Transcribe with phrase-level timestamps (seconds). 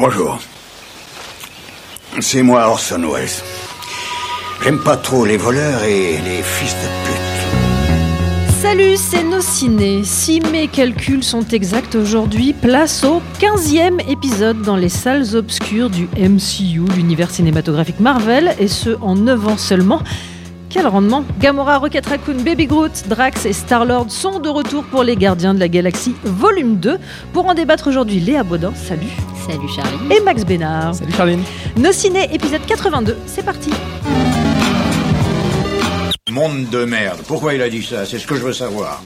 [0.00, 0.38] Bonjour.
[2.20, 3.28] C'est moi Orson Welles.
[4.62, 8.54] J'aime pas trop les voleurs et les fils de pute.
[8.62, 10.02] Salut, c'est Nos Ciné.
[10.04, 16.08] Si mes calculs sont exacts aujourd'hui, place au 15e épisode dans les salles obscures du
[16.16, 20.00] MCU, l'univers cinématographique Marvel, et ce en 9 ans seulement.
[20.70, 25.16] Quel rendement Gamora, Rocket Raccoon, Baby Groot, Drax et Star-Lord sont de retour pour les
[25.16, 26.96] Gardiens de la Galaxie volume 2.
[27.32, 29.08] Pour en débattre aujourd'hui, Léa Baudin, salut.
[29.48, 30.14] Salut Charlie.
[30.16, 30.94] Et Max Bénard.
[30.94, 31.42] Salut Charline.
[31.76, 33.72] Nos Ciné, épisode 82, c'est parti.
[36.30, 37.18] Monde de merde.
[37.26, 38.06] Pourquoi il a dit ça?
[38.06, 39.02] C'est ce que je veux savoir.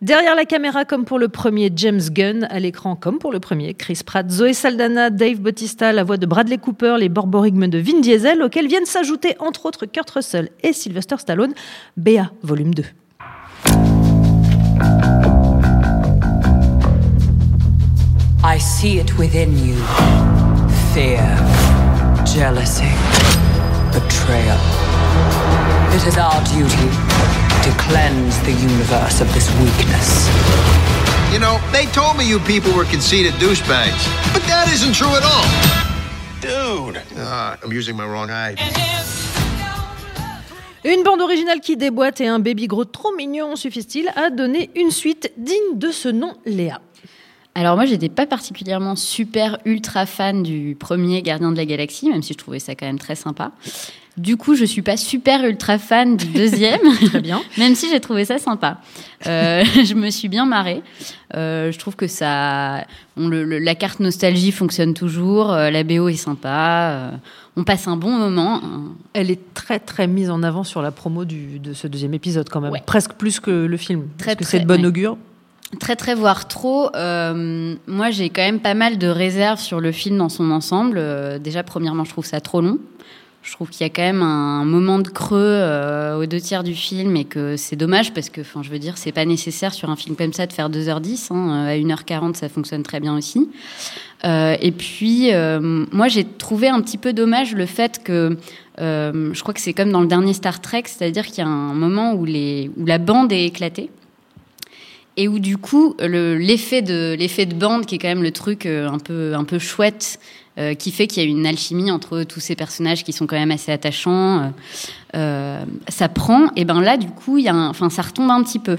[0.00, 2.46] Derrière la caméra, comme pour le premier, James Gunn.
[2.50, 6.24] À l'écran, comme pour le premier, Chris Pratt, Zoé Saldana, Dave Bautista, la voix de
[6.24, 10.72] Bradley Cooper, les borborigmes de Vin Diesel, auxquels viennent s'ajouter entre autres Kurt Russell et
[10.72, 11.52] Sylvester Stallone.
[11.96, 12.84] Béa, volume 2.
[18.44, 19.74] I see it within you
[20.94, 21.18] fear,
[22.24, 22.84] jealousy,
[23.92, 24.58] betrayal.
[25.92, 30.28] It is our duty to cleanse the universe of this weakness.
[31.32, 35.24] You know, they told me you people were conceited douchebags, but that isn't true at
[35.24, 35.46] all.
[36.40, 37.02] Dude.
[37.16, 38.54] Ah, I'm using my wrong eye.
[40.84, 44.90] Une bande originale qui déboîte et un baby Groot trop mignon suffisent-ils à donner une
[44.90, 46.80] suite digne de ce nom, Léa
[47.54, 52.22] Alors moi, j'étais pas particulièrement super ultra fan du premier Gardien de la Galaxie, même
[52.22, 53.50] si je trouvais ça quand même très sympa.
[54.18, 56.80] Du coup, je suis pas super ultra fan du deuxième.
[57.06, 57.40] Très bien.
[57.58, 58.78] Même si j'ai trouvé ça sympa.
[59.26, 60.82] Euh, je me suis bien marrée.
[61.34, 62.84] Euh, je trouve que ça,
[63.16, 65.52] on, le- le- la carte nostalgie fonctionne toujours.
[65.52, 66.90] euh, la BO est sympa.
[66.92, 67.10] euh,
[67.56, 68.60] on passe un bon moment.
[68.62, 68.82] hein.
[69.14, 72.48] Elle est très très mise en avant sur la promo du- de ce deuxième épisode
[72.48, 72.72] quand même.
[72.72, 72.82] Ouais.
[72.86, 74.08] Presque plus que le film.
[74.18, 74.86] Très, parce que très, c'est de bon ouais.
[74.86, 75.16] augure.
[75.80, 76.88] Très très voire trop.
[76.96, 80.96] Euh, moi, j'ai quand même pas mal de réserves sur le film dans son ensemble.
[80.98, 82.78] Euh, déjà, premièrement, je trouve ça trop long.
[83.42, 86.62] Je trouve qu'il y a quand même un moment de creux euh, aux deux tiers
[86.62, 89.72] du film et que c'est dommage parce que, enfin, je veux dire, c'est pas nécessaire
[89.72, 91.32] sur un film comme ça de faire 2h10.
[91.32, 91.66] hein.
[91.66, 93.48] à 1h40, ça fonctionne très bien aussi.
[94.24, 95.60] Euh, et puis, euh,
[95.92, 98.36] moi, j'ai trouvé un petit peu dommage le fait que,
[98.80, 101.46] euh, je crois que c'est comme dans le dernier Star Trek, c'est-à-dire qu'il y a
[101.48, 103.88] un moment où, la bande est éclatée
[105.16, 108.88] et où du coup le- l'effet de bande qui est quand même le truc euh,
[108.88, 110.20] un peu chouette
[110.58, 113.36] euh, qui fait qu'il y a une alchimie entre tous ces personnages qui sont quand
[113.38, 114.48] même assez attachants euh,
[115.16, 116.48] euh, ça prend.
[116.56, 118.76] Et ben là du coup il y a un- ça retombe un petit peu.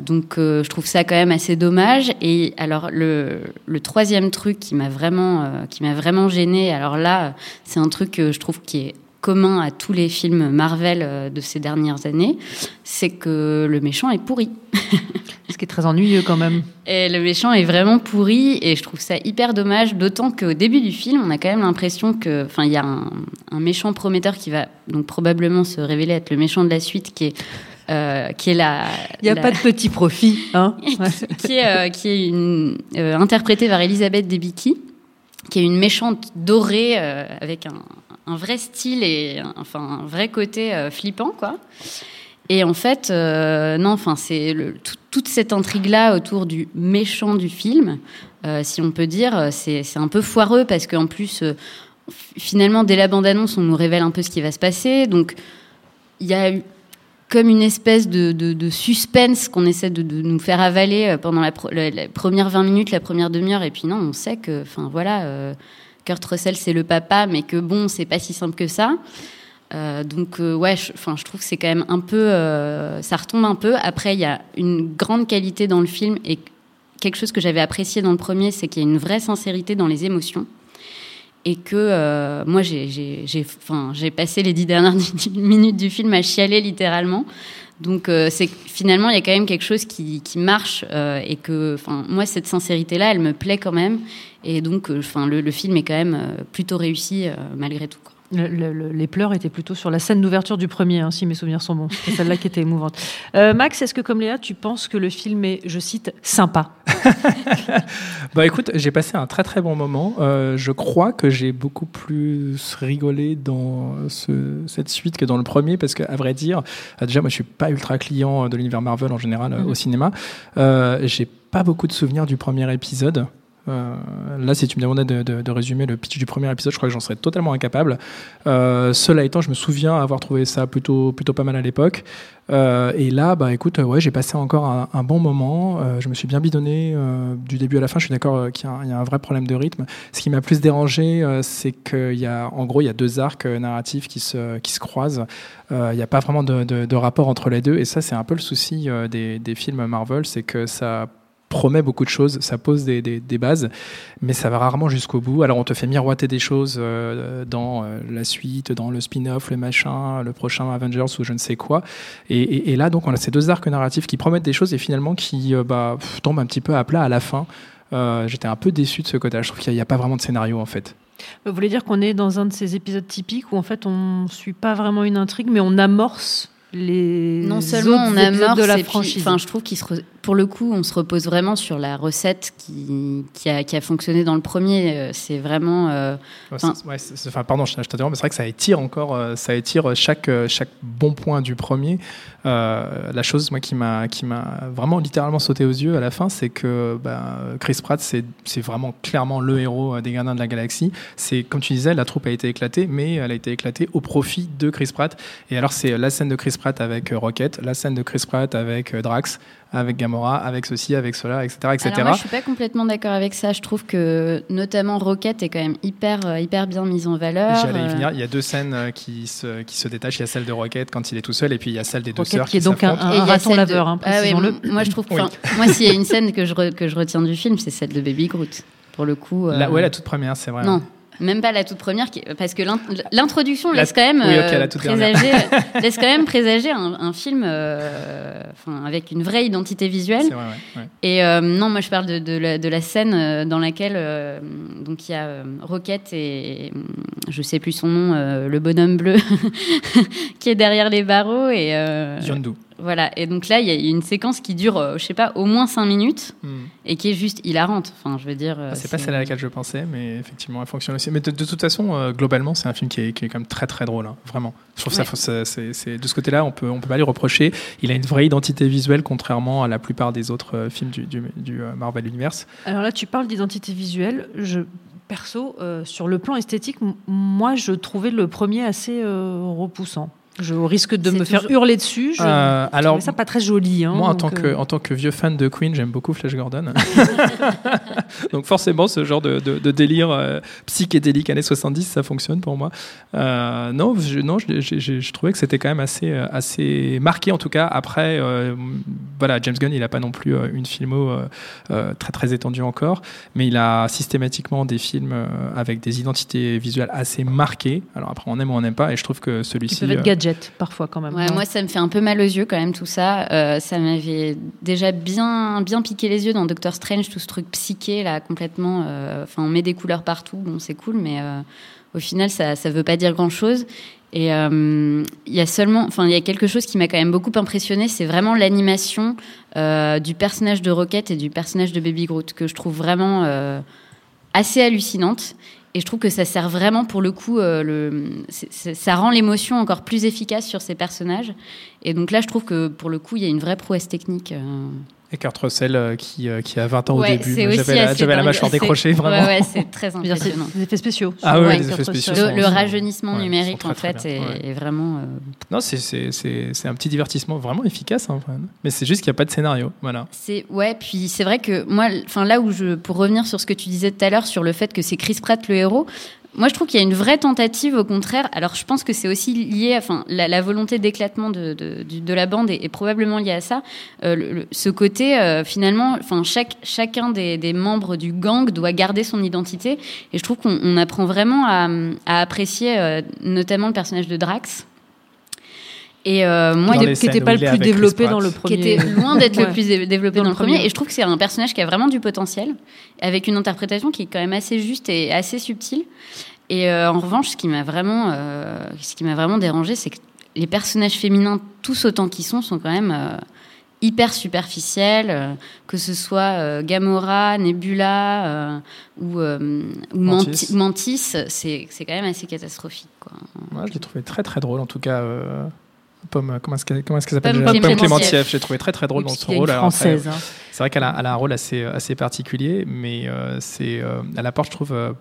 [0.00, 2.12] Donc je trouve ça quand même assez dommage.
[2.20, 7.34] Et alors le, le troisième truc qui m'a vraiment qui vraiment gêné alors là
[7.64, 8.94] c'est un truc que je trouve qui est
[9.24, 12.36] commun à tous les films Marvel euh, de ces dernières années,
[12.84, 14.50] c'est que le méchant est pourri.
[15.48, 16.62] Ce qui est très ennuyeux quand même.
[16.86, 20.82] Et le méchant est vraiment pourri et je trouve ça hyper dommage, d'autant qu'au début
[20.82, 23.10] du film, on a quand même l'impression que, enfin, il y a un,
[23.50, 27.14] un méchant prometteur qui va donc probablement se révéler être le méchant de la suite,
[27.14, 27.34] qui est
[27.90, 28.84] euh, qui est la.
[29.22, 30.38] Il n'y a la- pas de petit profit.
[30.54, 30.76] Hein
[31.38, 34.76] qui est, euh, qui est une, euh, interprétée par Elisabeth Debicki,
[35.50, 37.82] qui est une méchante dorée avec un,
[38.26, 41.58] un vrai style et enfin un vrai côté euh, flippant quoi.
[42.50, 44.54] Et en fait, euh, non, enfin c'est
[45.10, 47.98] toute cette intrigue là autour du méchant du film,
[48.44, 51.42] euh, si on peut dire, c'est un peu foireux parce qu'en plus,
[52.36, 55.36] finalement, dès la bande-annonce, on nous révèle un peu ce qui va se passer, donc
[56.20, 56.52] il y a
[57.30, 61.50] comme une espèce de, suspense qu'on essaie de, nous faire avaler pendant la,
[61.90, 65.54] la- première 20 minutes, la première demi-heure, et puis non, on sait que, enfin voilà,
[66.04, 68.96] Kurt Russell c'est le papa, mais que bon, c'est pas si simple que ça.
[69.74, 73.16] Euh, donc euh, ouais, je- je trouve que c'est quand même un peu, euh, ça
[73.16, 73.74] retombe un peu.
[73.76, 76.38] Après, il y a une grande qualité dans le film et
[77.00, 79.74] quelque chose que j'avais apprécié dans le premier, c'est qu'il y a une vraie sincérité
[79.74, 80.46] dans les émotions
[81.46, 82.88] et que moi j'ai
[83.26, 84.94] j'ai passé les dix dernières
[85.34, 87.26] minutes du film à chialer littéralement
[87.82, 90.86] donc c'est finalement il y a quand même quelque chose qui, qui marche
[91.26, 91.76] et que
[92.08, 93.98] moi cette sincérité là elle me plaît quand même
[94.44, 97.88] et donc euh, enfin le, le film est quand même euh, plutôt réussi euh, malgré
[97.88, 98.12] tout quoi.
[98.32, 101.24] Le- le- le- les pleurs étaient plutôt sur la scène d'ouverture du premier, hein, si
[101.24, 101.88] mes souvenirs sont bons.
[101.90, 102.96] C'est celle-là qui était émouvante.
[103.36, 106.70] Euh, Max, est-ce que comme Léa, tu penses que le film est, je cite, sympa?
[108.34, 110.14] Bah écoute, j'ai passé un très très bon moment.
[110.18, 115.44] Euh, je crois que j'ai beaucoup plus rigolé dans ce- cette suite que dans le
[115.44, 116.62] premier parce qu'à vrai dire,
[117.02, 119.74] euh, déjà moi je suis pas ultra client de l'univers Marvel en général euh, au
[119.74, 120.10] cinéma.
[120.56, 123.26] Euh, j'ai pas beaucoup de souvenirs du premier épisode.
[123.68, 123.94] Euh,
[124.38, 126.92] là, si tu me demandais de, résumer le pitch du premier épisode, je crois que
[126.92, 127.98] j'en serais totalement incapable.
[128.46, 132.04] Euh, cela étant, je me souviens avoir trouvé ça plutôt, plutôt pas mal à l'époque.
[132.50, 135.78] Euh, et là, bah écoute, euh, ouais, j'ai passé encore un, bon moment.
[135.80, 137.98] Euh, je me suis bien bidonné euh, du début à la fin.
[137.98, 139.86] Je suis d'accord euh, qu'il y, a un- vrai problème de rythme.
[140.12, 142.92] Ce qui m'a plus dérangé, euh, c'est qu'il y a, en gros, il y a
[142.92, 145.26] deux arcs euh, narratifs qui se, qui se croisent.
[145.72, 147.78] Euh, Il n'y a pas vraiment de, rapport entre les deux.
[147.78, 151.08] Et ça, c'est un peu le souci euh, des, des films Marvel, c'est que ça
[151.54, 153.68] promet beaucoup de choses, ça pose des, bases,
[154.20, 155.44] mais ça va rarement jusqu'au bout.
[155.44, 159.50] Alors on te fait miroiter des choses euh, dans euh, la suite, dans le spin-off,
[159.52, 161.82] le machin, le prochain Avengers ou je ne sais quoi.
[162.28, 165.14] Et, là, donc, on a ces deux arcs narratifs qui promettent des choses et finalement
[165.14, 167.46] qui euh, bah, tombent un petit peu à plat à la fin.
[168.26, 169.42] J'étais un peu déçu de ce côté-là.
[169.42, 170.96] Je trouve qu'il n'y a, a pas vraiment de scénario en fait.
[171.46, 174.26] Vous voulez dire qu'on est dans un de ces épisodes typiques où en fait on
[174.26, 178.78] suit pas vraiment une intrigue, mais on amorce les Non seulement on amorce, de la
[178.78, 179.22] franchise.
[179.26, 181.96] enfin, je trouve qu'il se, re- pour le coup, on se repose vraiment sur la
[181.96, 184.96] recette qui, qui, a, qui a fonctionné dans le premier.
[184.96, 185.90] Euh, C'est vraiment.
[185.90, 186.16] euh,
[186.50, 189.36] Ouais, Enfin- ouais, pardon, je, je t'interromps, mais c'est vrai que ça étire encore, euh,
[189.36, 191.98] ça étire chaque, chaque bon point du premier.
[192.46, 196.10] Euh, la chose, moi, qui m'a, qui m'a vraiment littéralement sauté aux yeux à la
[196.10, 200.40] fin, c'est que bah, Chris Pratt, c'est, c'est vraiment clairement le héros des Gardiens de
[200.40, 200.92] la Galaxie.
[201.16, 204.00] C'est, comme tu disais, la troupe a été éclatée, mais elle a été éclatée au
[204.00, 205.16] profit de Chris Pratt.
[205.50, 208.22] Et alors, c'est la scène de Chris Pratt avec euh, Rocket, la scène de Chris
[208.26, 209.38] Pratt avec euh, Drax,
[209.72, 211.90] avec Gamora, avec ceci, avec cela, etc., etc.
[211.94, 213.52] Alors moi, je suis pas complètement d'accord avec ça.
[213.52, 217.56] Je trouve que notamment Rocket est quand même hyper, euh, hyper bien mise en valeur.
[217.64, 218.10] J'allais y venir.
[218.12, 220.16] Il y a deux scènes qui se, qui se détachent.
[220.18, 221.78] Il y a celle de Rocket quand il est tout seul, et puis il y
[221.78, 223.02] a celle des deux Rocket sœurs qui est donc s'affrontent.
[223.04, 225.06] un- et il y a raton laveur, de- hein, Ah m- moi, je trouve.
[225.06, 225.22] que- Oui.
[225.56, 227.70] moi, s'il y a une scène que je, re- que je retiens du film, c'est
[227.70, 228.62] celle de Baby Groot.
[228.92, 229.50] Pour le coup.
[229.50, 230.64] La, euh, ouais, la toute première, c'est vrai.
[230.64, 230.80] Non.
[231.20, 232.06] Même pas la toute première,
[232.36, 232.80] parce que l'int-
[233.12, 235.30] l'introduction La- laisse quand même oui, ok, euh, présager,
[235.82, 240.24] laisse quand même présager un, un film, euh, enfin, avec une vraie identité visuelle.
[240.28, 240.44] C'est vrai,
[240.76, 240.88] ouais, ouais.
[241.02, 244.40] Et euh, non, moi je parle de, de la, de la scène dans laquelle euh,
[244.84, 245.28] donc il y a
[245.62, 246.72] Rocket et
[247.28, 249.16] je sais plus son nom, le bonhomme bleu
[250.40, 251.70] qui est derrière les barreaux et
[252.26, 252.50] Yondu.
[252.84, 253.10] Voilà.
[253.18, 255.44] Et donc là il y a une séquence qui dure, euh, je sais pas, au
[255.46, 256.66] moins cinq minutes Hmm.
[256.84, 257.92] et qui est juste hilarante.
[257.98, 258.56] Enfin, je veux dire.
[258.60, 261.10] euh, Ah, c'est pas celle à laquelle je pensais, mais effectivement, elle fonctionne aussi.
[261.10, 263.38] Mais de, de toute façon, euh, globalement, c'est un film qui est, qui est quand
[263.40, 264.54] même très très drôle, hein, vraiment.
[264.76, 265.04] Je trouve Ouais.
[265.04, 267.52] ça, c'est, c'est- de ce côté-là, on peut, on peut pas lui reprocher.
[267.82, 271.06] Il a une vraie identité visuelle, contrairement à la plupart des autres euh, films du,
[271.06, 272.46] du, du, euh, Marvel Universe.
[272.66, 274.28] Alors là, tu parles d'identité visuelle.
[274.36, 274.60] Je,
[275.08, 280.10] perso, euh, sur le plan esthétique, m- moi, je trouvais le premier assez euh, repoussant.
[280.40, 282.14] Je au risque de me faire hurler dessus.
[282.16, 283.84] Je Euh, trouvais alors, ça pas très joli.
[283.84, 286.12] hein, Moi, en tant, que, euh, en tant que vieux fan de Queen, j'aime beaucoup
[286.12, 286.64] Flash Gordon.
[288.32, 292.56] Donc forcément, ce genre de, de- de délire euh, psychédélique années 70, ça fonctionne pour
[292.56, 292.70] moi.
[293.14, 296.98] Euh, non, je, non je, je- je- je trouvais que c'était quand même assez, assez
[297.00, 297.66] marqué, en tout cas.
[297.66, 298.54] Après, euh,
[299.18, 301.10] voilà, James Gunn, il n'a pas non plus euh, une filmo
[301.98, 303.02] très, très étendue encore,
[303.34, 305.26] mais il a systématiquement des films euh,
[305.56, 307.82] avec des identités visuelles assez marquées.
[307.94, 309.76] Alors après, on aime ou on n'aime pas, et je trouve que celui-ci...
[310.24, 311.14] gadgets parfois quand même.
[311.14, 313.26] Ouais, moi, ça me fait un peu mal aux yeux quand même tout ça.
[313.32, 317.50] Euh, ça m'avait déjà bien, bien piqué les yeux dans Doctor Strange, tout ce truc
[317.50, 318.84] psyché là, complètement.
[318.86, 321.40] euh, Enfin, on met des couleurs partout, bon, c'est cool, mais euh,
[321.94, 323.66] au final, ça, ça veut pas dire grand chose.
[324.16, 327.10] Et il y a seulement, enfin, il y a quelque chose qui m'a quand même
[327.10, 329.16] beaucoup impressionné, c'est vraiment l'animation
[329.56, 333.24] du personnage de Rocket et du personnage de Baby Groot que je trouve vraiment
[334.32, 335.34] assez hallucinante.
[335.76, 339.82] Et je trouve que ça sert vraiment pour le coup, euh, ça rend l'émotion encore
[339.82, 341.34] plus efficace sur ces personnages.
[341.82, 343.88] Et donc là, je trouve que pour le coup, il y a une vraie prouesse
[343.88, 344.30] technique.
[344.30, 344.68] euh.
[345.14, 347.34] Et Kurt Russell, euh, qui, euh, qui a 20 ans Ouais, au début.
[347.54, 349.24] J'avais la, mâchoire décrochée, vraiment.
[349.26, 350.46] Ouais, ouais, c'est très impressionnant.
[350.54, 351.14] des effets spéciaux.
[351.22, 354.08] Ah ouais, les effets spéciaux Le, sont- le sont- rajeunissement ouais, numérique, en très, fait,
[354.08, 354.46] est, bien, ouais.
[354.46, 354.98] est vraiment.
[354.98, 355.02] euh,
[355.52, 358.10] Non, c'est, c'est, c'est, c'est un petit divertissement vraiment efficace.
[358.10, 358.18] hein,
[358.64, 359.70] mais c'est juste qu'il n'y a pas de scénario.
[359.82, 360.06] Voilà.
[360.10, 363.46] C'est ouais, puis c'est vrai que moi, enfin là où je, pour revenir sur ce
[363.46, 365.86] que tu disais tout à l'heure sur le fait que c'est Chris Pratt le héros,
[366.36, 368.28] moi je trouve qu'il y a une vraie tentative au contraire.
[368.32, 372.50] Alors je pense que c'est aussi lié, enfin la, volonté d'éclatement de, de, la bande
[372.50, 373.62] est, probablement liée à ça.
[374.04, 379.04] Euh, ce côté euh, finalement, enfin chaque chacun des, des membres du gang doit garder
[379.04, 379.78] son identité,
[380.12, 381.68] et je trouve qu'on on apprend vraiment à,
[382.06, 384.66] à apprécier euh, notamment le personnage de Drax.
[386.06, 388.72] Et euh, moi, il qui n'était pas le plus développé dans le qui premier.
[388.74, 389.46] était loin d'être Ouais.
[389.46, 390.52] le plus dé- développé Dans dans, le premier.
[390.54, 390.66] premier.
[390.66, 392.54] Et je trouve que c'est un personnage qui a vraiment du potentiel,
[393.00, 395.84] avec une interprétation qui est quand même assez juste et assez subtile.
[396.50, 399.88] Et euh, en revanche, ce qui m'a vraiment, euh, ce qui m'a vraiment dérangé, c'est
[399.88, 399.96] que
[400.36, 403.16] les personnages féminins, tous autant qu'ils sont, sont quand même euh,
[403.80, 405.06] hyper superficiels.
[405.08, 405.32] euh,
[405.66, 408.58] que ce soit euh, Gamora, Nebula euh,
[409.00, 409.62] ou, euh,
[409.94, 410.52] ou Mantis.
[410.52, 412.90] Manti- Mantis, c'est c'est quand même assez catastrophique.
[413.00, 413.12] Quoi.
[413.52, 415.00] Moi, je l'ai trouvé très très drôle, en tout cas.
[416.04, 418.28] Euh, Pomme, comment est-ce qu'elle comment est-ce qu'elle s'appelle Pomme déjà Clémentief.
[418.30, 419.48] J'ai trouvé très très drôle dans son rôle.
[419.50, 420.08] Française.
[420.08, 420.12] hein.
[420.52, 424.48] C'est vrai qu'elle a, un rôle assez, assez particulier, mais euh, c'est, euh, elle apporte,
[424.48, 424.92] je trouve, euh,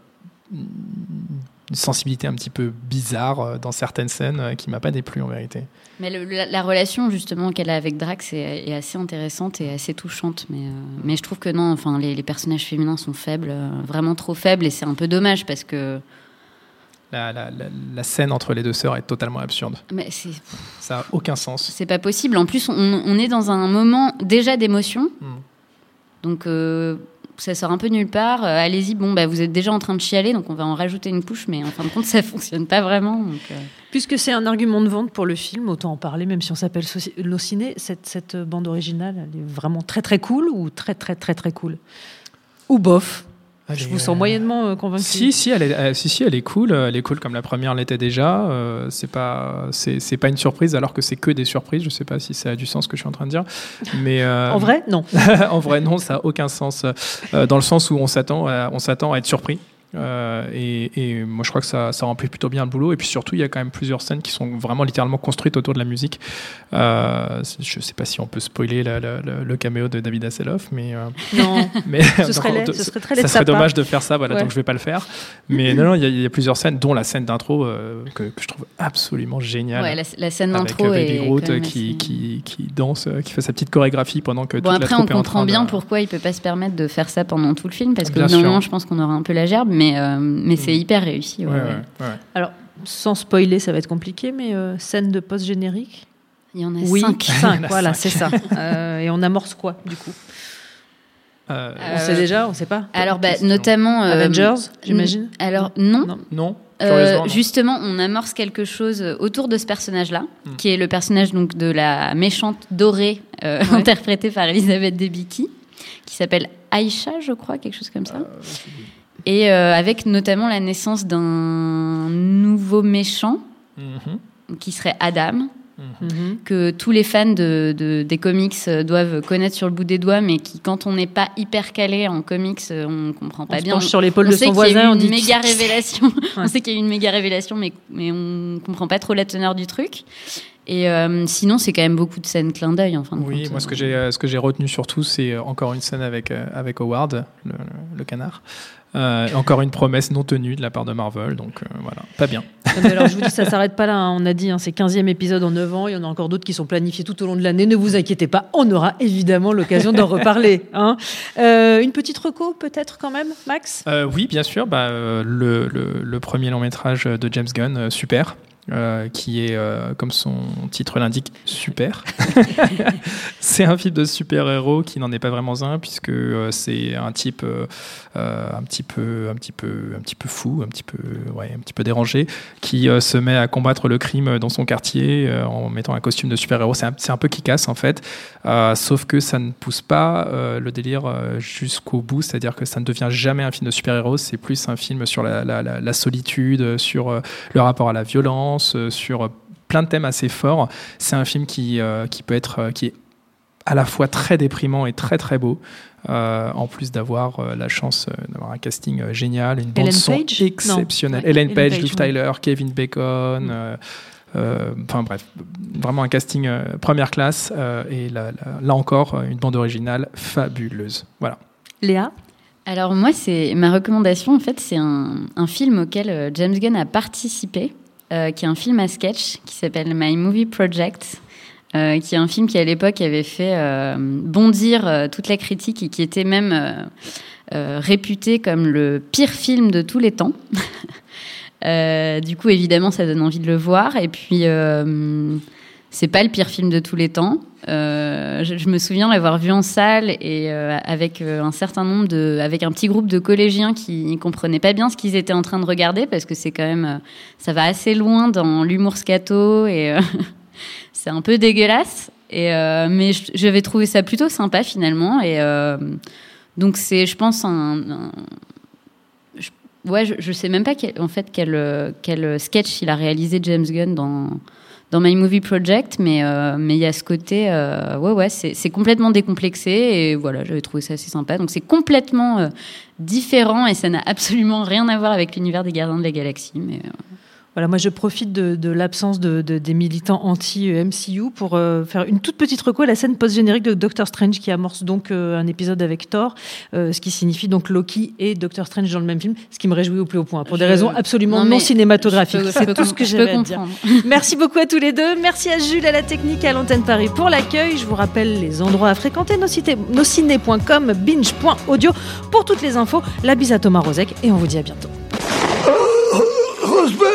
[1.69, 5.21] une sensibilité un petit peu bizarre euh, dans certaines scènes euh, qui m'a pas déplu
[5.21, 5.63] en vérité.
[5.99, 9.71] Mais le- la, la relation justement qu'elle a avec Drax est, est assez intéressante et
[9.71, 10.45] assez touchante.
[10.49, 10.71] Mais, euh,
[11.03, 14.33] mais je trouve que non, enfin, les, les personnages féminins sont faibles, euh, vraiment trop
[14.33, 15.99] faibles, et c'est un peu dommage parce que
[17.13, 17.65] La, la- la-
[17.95, 19.75] la scène entre les deux sœurs est totalement absurde.
[19.93, 20.29] mais c'est
[20.79, 21.61] Ça a aucun sens.
[21.63, 22.35] c'est pas possible.
[22.37, 22.73] En plus, on,
[23.05, 25.25] on est dans un moment déjà d'émotion, Mm.
[26.23, 26.95] donc euh,
[27.37, 28.43] ça sort un peu nulle part.
[28.43, 30.75] Euh, Allez-y, bon, bah, vous êtes déjà en train de chialer, donc on va en
[30.75, 33.17] rajouter une couche, mais en fin de compte, ça fonctionne pas vraiment.
[33.17, 33.55] Donc, euh,
[33.91, 36.55] Puisque c'est un argument de vente pour le film, autant en parler, même si on
[36.55, 37.73] s'appelle Soci- Lociné.
[37.77, 41.51] Cette, cette bande originale, elle est vraiment très très cool ou très très très très
[41.51, 41.77] cool?
[42.69, 43.25] Ou bof?
[43.75, 45.03] Je vous sens euh, moyennement euh, convaincu.
[45.03, 46.71] Si, si, elle est, euh, si, si, elle est cool.
[46.73, 48.41] Elle est cool comme la première l'était déjà.
[48.41, 51.83] euh, c'est pas, c'est, c'est pas une surprise alors que c'est que des surprises.
[51.83, 53.31] Je sais pas si ça a du sens ce que je suis en train de
[53.31, 53.43] dire,
[54.01, 55.03] mais euh, En vrai, non.
[55.51, 56.85] en vrai, non, ça a aucun sens.
[57.31, 59.59] dans le sens où on s'attend, on s'attend à être surpris.
[59.95, 62.93] Euh, et, et moi, je crois que ça, ça remplit plutôt bien le boulot.
[62.93, 65.55] Et puis surtout, il y a quand même plusieurs scènes qui sont vraiment littéralement construites
[65.57, 66.19] autour de la musique.
[66.73, 70.25] Euh, je sais pas si on peut spoiler la- la- la- le caméo de David
[70.25, 71.05] Hasselhoff, mais, euh,
[71.37, 71.69] Non.
[71.85, 74.01] mais Ce serait donc, laid, de- ce serait très laid ça serait dommage de faire
[74.01, 74.17] ça.
[74.17, 74.41] Voilà, Ouais.
[74.41, 75.07] donc je vais pas le faire.
[75.49, 77.65] Mais non, non, il y, a- il y a plusieurs scènes, dont la scène d'intro
[78.15, 79.83] que, que je trouve absolument géniale.
[79.83, 83.31] ouais, la, la scène avec d'intro est Baby Groot qui, assez- qui, qui danse, qui
[83.33, 85.45] fait sa petite chorégraphie pendant que Bon, toute la après, on troupe en comprend train
[85.45, 87.93] bien de- pourquoi il peut pas se permettre de faire ça pendant tout le film,
[87.93, 90.71] parce que moment, je pense qu'on aura un peu la gerbe, mais, euh, mais c'est
[90.73, 90.79] Mm.
[90.81, 91.45] hyper réussi.
[91.45, 91.67] ouais, Ouais, ouais.
[91.67, 92.13] ouais, ouais.
[92.35, 92.51] Alors,
[92.85, 96.07] sans spoiler, ça va être compliqué, mais euh, scène de post-générique
[96.55, 97.29] Il y en a Oui, cinq.
[97.43, 98.09] A voilà, cinq.
[98.09, 98.29] c'est ça.
[98.57, 100.11] Euh, et on amorce quoi, du coup?
[101.51, 102.87] Euh, On sait déjà, on sait pas?
[102.93, 104.03] Alors, bah, notamment.
[104.03, 105.29] euh, Avengers, j'imagine?
[105.39, 106.17] Alors, non.
[106.31, 106.55] Non.
[106.81, 110.55] Euh, justement, on amorce quelque chose autour de ce personnage-là, Hmm.
[110.57, 113.65] qui est le personnage donc de la méchante dorée, euh, Ouais.
[113.73, 115.47] interprétée par Elisabeth Debicki,
[116.05, 118.15] qui s'appelle Aïcha, je crois, quelque chose comme ça.
[119.25, 123.39] Et euh, avec notamment la naissance d'un nouveau méchant,
[123.77, 125.47] Mhm, qui serait Adam, mhm.
[126.01, 126.37] Mhm.
[126.45, 129.97] que tous les fans de, de- des comics euh, doivent connaître sur le bout des
[129.97, 133.47] doigts, mais qui, quand on n'est pas hyper calé en comics, euh, on comprend On
[133.47, 133.73] pas se bien.
[133.73, 136.11] penche sur l'épaule on de son voisin, on une dit méga révélation.
[136.37, 139.13] on sait qu'il y a eu une méga révélation, mais, mais on comprend pas trop
[139.15, 140.03] la teneur du truc.
[140.67, 142.95] Et euh, sinon, c'est quand même beaucoup de scènes clin d'œil.
[142.97, 143.51] En fin de Oui, compte.
[143.51, 146.01] moi ce que j'ai euh, ce que j'ai retenu surtout, c'est euh, encore une scène
[146.01, 148.41] avec avec Howard, le, canard.
[148.95, 152.27] Euh, encore une promesse non tenue de la part de Marvel, donc euh, voilà, pas
[152.27, 152.43] bien.
[152.67, 153.95] Non, mais alors, je vous dis, ça s'arrête pas là.
[153.95, 154.15] hein.
[154.21, 155.87] On a dit, hein, c'est 15e épisode en 9 ans.
[155.87, 157.65] Il y en a encore d'autres qui sont planifiés tout au long de l'année.
[157.65, 160.61] Ne vous inquiétez pas, on aura évidemment l'occasion d'en reparler.
[160.75, 160.95] hein.
[161.39, 163.83] Euh, une petite reco, peut-être, quand même, Max?
[163.87, 164.67] Euh, oui, bien sûr.
[164.67, 168.35] Bah, euh, le, le- le premier long métrage de James Gunn, euh, super,
[168.71, 170.35] euh, qui est, euh, comme son
[170.71, 172.03] titre l'indique, super.
[173.39, 177.11] c'est un film de super-héros qui n'en est pas vraiment un, puisque euh, c'est un
[177.11, 177.45] type
[178.15, 180.97] un petit peu, un petit peu, un petit peu fou, un petit peu,
[181.33, 182.27] ouais, un petit peu dérangé,
[182.61, 186.35] qui se met à combattre le crime dans son quartier en mettant un costume de
[186.35, 186.73] super-héros.
[186.73, 188.01] C'est un, un peu qui casse en fait,
[188.75, 190.27] sauf que ça ne pousse pas
[190.59, 191.03] le délire
[191.39, 194.75] jusqu'au bout, c'est-à-dire que ça ne devient jamais un film de super-héros, c'est plus un
[194.75, 197.21] film sur la, la- la- la solitude, sur
[197.53, 199.29] le rapport à la violence, euh, sur
[199.67, 200.69] plein de thèmes assez forts.
[200.99, 202.93] C'est un film qui, euh, qui peut être, euh, qui est
[203.65, 205.59] à la fois très déprimant et très très beau.
[206.09, 209.85] euh, en plus d'avoir euh, la chance euh, d'avoir un casting euh, génial, une bande
[209.87, 210.41] Ellen son Page?
[210.41, 211.23] Exceptionnelle.
[211.23, 212.05] Ouais, Ellen Ellen Page, Page, Liv ouais.
[212.07, 213.45] Tyler, Kevin Bacon.
[213.45, 213.49] Mm.
[213.51, 213.77] euh,
[214.35, 215.25] euh, Enfin bref,
[215.79, 220.09] vraiment un casting euh, première classe euh, et là, là- là encore une bande originale
[220.13, 221.05] fabuleuse.
[221.21, 221.37] Voilà.
[221.81, 222.11] Léa?
[222.65, 224.35] Alors moi, c'est ma recommandation.
[224.35, 227.73] En fait, c'est un, un film auquel James Gunn a participé,
[228.13, 231.19] euh, qui est un film à sketch qui s'appelle My Movie Project,
[231.75, 235.81] euh, qui est un film qui à l'époque avait fait euh, bondir toute la critique
[235.81, 236.89] et qui était même
[237.51, 240.33] réputé comme le pire film de tous les temps.
[241.65, 243.95] Du coup, évidemment, ça donne envie de le voir.
[243.95, 244.43] Et puis,
[245.93, 247.37] c'est pas le pire film de tous les temps.
[247.69, 252.07] Euh, je, me souviens l'avoir vu en salle et euh, avec euh, un certain nombre
[252.07, 255.43] de, avec un petit groupe de collégiens qui comprenaient pas bien ce qu'ils étaient en
[255.43, 256.99] train de regarder parce que c'est quand même,
[257.37, 259.95] ça va assez loin dans l'humour scato et
[260.93, 262.09] c'est un peu dégueulasse.
[262.31, 262.49] Et
[262.89, 265.37] mais j'avais trouvé ça plutôt sympa finalement et
[266.57, 268.11] donc c'est, je pense, un,
[269.85, 273.65] Ouais, je, sais même pas quel, en fait quel, quel sketch il a réalisé James
[273.65, 274.29] Gunn dans
[274.93, 278.29] dans My Movie Project, mais euh, mais il y a ce côté, euh, ouais ouais,
[278.29, 281.39] c'est complètement décomplexé et voilà, j'avais trouvé ça assez sympa.
[281.39, 282.49] Donc c'est complètement euh,
[282.99, 286.51] différent et ça n'a absolument rien à voir avec l'univers des Gardiens de la Galaxie,
[286.55, 286.79] mais
[287.55, 292.03] Voilà, moi je profite de, de l'absence de, de- des militants anti-MCU pour euh, faire
[292.05, 295.37] une toute petite reco à la scène post-générique de Doctor Strange qui amorce donc euh,
[295.39, 296.33] un épisode avec Thor,
[296.73, 299.67] euh, ce qui signifie donc Loki et Doctor Strange dans le même film, ce qui
[299.67, 302.41] me réjouit au plus haut point, pour des Je- raisons absolument Non, cinématographiques.
[302.51, 303.61] C'est tout ce que j'avais à dire.
[304.05, 305.15] Merci beaucoup à tous les deux.
[305.21, 307.77] Merci à Jules à la technique à l'antenne Paris pour l'accueil.
[307.77, 311.91] Je vous rappelle les endroits à fréquenter, nociné.com, binge.audio
[312.31, 313.01] pour toutes les infos.
[313.23, 314.89] La bise à Thomas Rozek et on vous dit à bientôt.